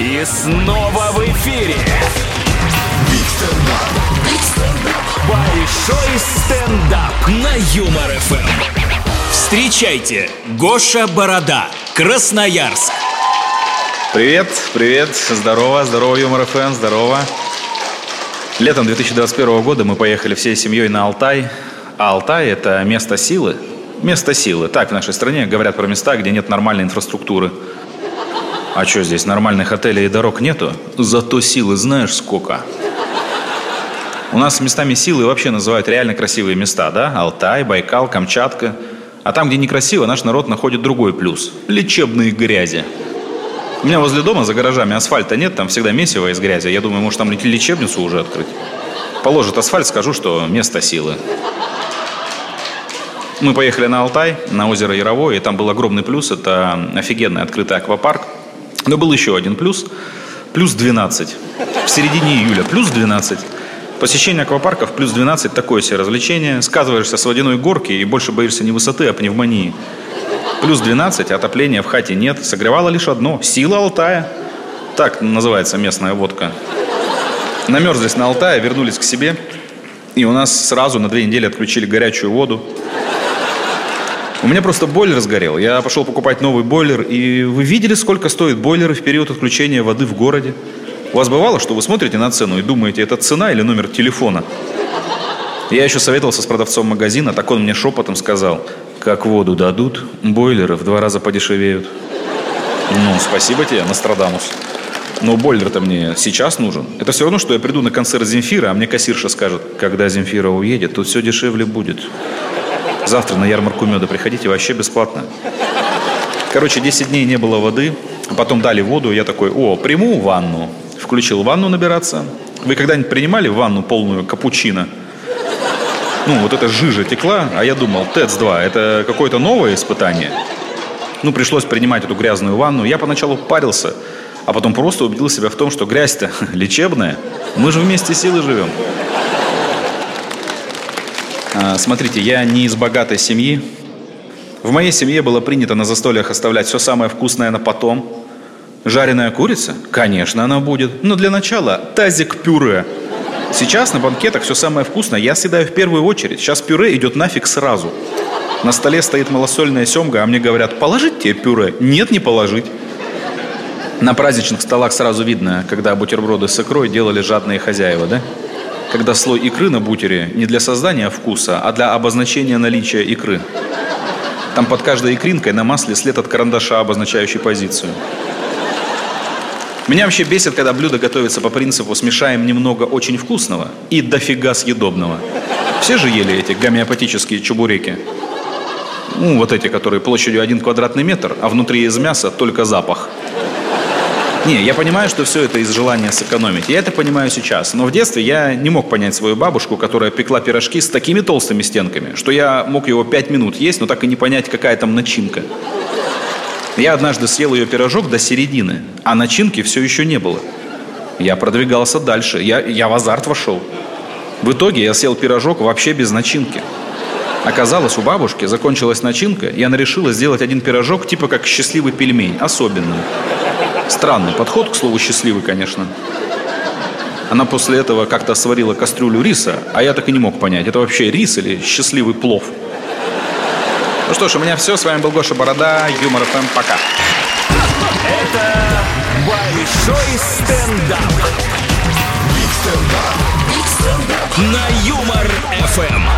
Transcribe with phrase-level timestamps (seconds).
[0.00, 1.74] И снова в эфире.
[5.28, 8.46] Большой стендап на Юмор ФМ.
[9.32, 12.92] Встречайте, Гоша Борода, Красноярск.
[14.14, 17.18] Привет, привет, здорово, здорово, Юмор ФМ, здорово.
[18.60, 21.48] Летом 2021 года мы поехали всей семьей на Алтай.
[21.96, 23.56] А Алтай– это место силы.
[24.02, 24.68] Место силы.
[24.68, 27.50] Так в нашей стране говорят про места, где нет нормальной инфраструктуры.
[28.78, 30.72] А что здесь, нормальных отелей и дорог нету?
[30.96, 32.60] Зато силы знаешь сколько.
[34.30, 37.12] У нас местами силы вообще называют реально красивые места, да?
[37.16, 38.76] Алтай, Байкал, Камчатка.
[39.24, 42.84] А там, где некрасиво, наш народ находит другой плюс– лечебные грязи.
[43.82, 46.68] У меня возле дома за гаражами асфальта нет, там всегда месиво из грязи.
[46.68, 48.46] Я думаю, может там лечебницу уже открыть.
[49.24, 51.16] Положит асфальт, скажу, что место силы.
[53.40, 56.30] Мы поехали на Алтай, на озеро Яровое, и там был огромный плюс.
[56.30, 58.37] Это офигенный открытый аквапарк.
[58.88, 59.84] Но был еще один плюс.
[60.54, 61.36] Плюс 12.
[61.84, 63.38] В середине июля плюс 12.
[64.00, 66.62] Посещение аквапарков плюс 12– такое себе развлечение.
[66.62, 69.74] Сказываешься с водяной горки и больше боишься не высоты, а пневмонии.
[70.62, 72.42] Плюс 12, отопления в хате нет.
[72.46, 74.26] Согревало лишь одно– сила Алтая.
[74.96, 76.50] Так называется местная водка.
[77.68, 79.36] Намерзлись на Алтае, вернулись к себе.
[80.14, 82.62] И у нас сразу на две недели отключили горячую воду.
[84.40, 85.58] У меня просто бойлер сгорел.
[85.58, 87.02] Я пошел покупать новый бойлер.
[87.02, 90.54] И вы видели, сколько стоит бойлеры в период отключения воды в городе?
[91.12, 94.44] У вас бывало, что вы смотрите на цену и думаете, это цена или номер телефона?
[95.70, 98.64] Я еще советовался с продавцом магазина, так он мне шепотом сказал,
[99.00, 101.86] как воду дадут, бойлеры в два раза подешевеют.
[102.94, 104.52] Ну, спасибо тебе, Нострадамус.
[105.20, 106.86] Но бойлер-то мне сейчас нужен.
[107.00, 110.48] Это все равно, что я приду на концерт Земфира, а мне кассирша скажет, когда Земфира
[110.48, 111.98] уедет, тут все дешевле будет.
[113.08, 115.24] Завтра на ярмарку меда приходите вообще бесплатно.
[116.52, 117.94] Короче, 10 дней не было воды,
[118.36, 120.68] потом дали воду, я такой, о, приму ванну.
[121.00, 122.26] Включил ванну набираться.
[122.66, 124.90] Вы когда-нибудь принимали ванну полную капучино?
[126.26, 130.30] Ну, вот эта жижа текла, а я думал, ТЭЦ-2, это какое-то новое испытание.
[131.22, 132.84] Ну, пришлось принимать эту грязную ванну.
[132.84, 133.94] Я поначалу парился,
[134.44, 137.16] а потом просто убедил себя в том, что грязь-то лечебная.
[137.56, 138.68] Мы же вместе силы живем.
[141.60, 143.60] А, смотрите, я не из богатой семьи.
[144.62, 148.24] В моей семье было принято на застольях оставлять все самое вкусное на потом.
[148.84, 149.74] Жареная курица?
[149.90, 151.02] Конечно, она будет.
[151.02, 152.86] Но для начала тазик пюре.
[153.52, 156.38] Сейчас на банкетах все самое вкусное я съедаю в первую очередь.
[156.38, 157.92] Сейчас пюре идет нафиг сразу.
[158.62, 161.74] На столе стоит малосольная семга, а мне говорят, положить тебе пюре?
[161.80, 162.66] Нет, не положить.
[164.00, 168.22] На праздничных столах сразу видно, когда бутерброды с икрой делали жадные хозяева, да?
[168.92, 173.40] Когда слой икры на бутере не для создания вкуса, а для обозначения наличия икры.
[174.54, 177.92] Там под каждой икринкой на масле след от карандаша, обозначающий позицию.
[179.88, 185.18] Меня вообще бесит, когда блюдо готовится по принципу смешаем немного очень вкусного и дофига съедобного.
[185.80, 187.96] Все же ели эти гомеопатические чебуреки.
[189.16, 193.08] Ну, вот эти, которые площадью один квадратный метр, а внутри из мяса только запах.
[194.48, 196.70] Не, я понимаю, что все это из желания сэкономить.
[196.70, 197.74] Я это понимаю сейчас.
[197.74, 201.60] Но в детстве я не мог понять свою бабушку, которая пекла пирожки с такими толстыми
[201.60, 204.94] стенками, что я мог его пять минут есть, но так и не понять, какая там
[204.94, 205.42] начинка.
[206.78, 210.38] Я однажды съел ее пирожок до середины, а начинки все еще не было.
[211.18, 213.62] Я продвигался дальше, я, я в азарт вошел.
[214.40, 216.62] В итоге я съел пирожок вообще без начинки.
[217.44, 222.38] Оказалось, у бабушки закончилась начинка, и она решила сделать один пирожок типа как счастливый пельмень,
[222.40, 222.96] особенный.
[223.88, 225.86] Странный подход, к слову, счастливый, конечно.
[227.30, 230.78] Она после этого как-то сварила кастрюлю риса, а я так и не мог понять, это
[230.78, 232.44] вообще рис или счастливый плов.
[234.08, 234.78] Ну что ж, у меня все.
[234.78, 236.46] С вами был Гоша Борода, Юмор ФМ.
[236.54, 236.76] Пока.
[238.06, 238.68] Это
[239.26, 241.12] Большой стендап.
[242.34, 243.28] Big Stand Up.
[244.38, 245.28] На Юмор
[245.74, 246.17] ФМ.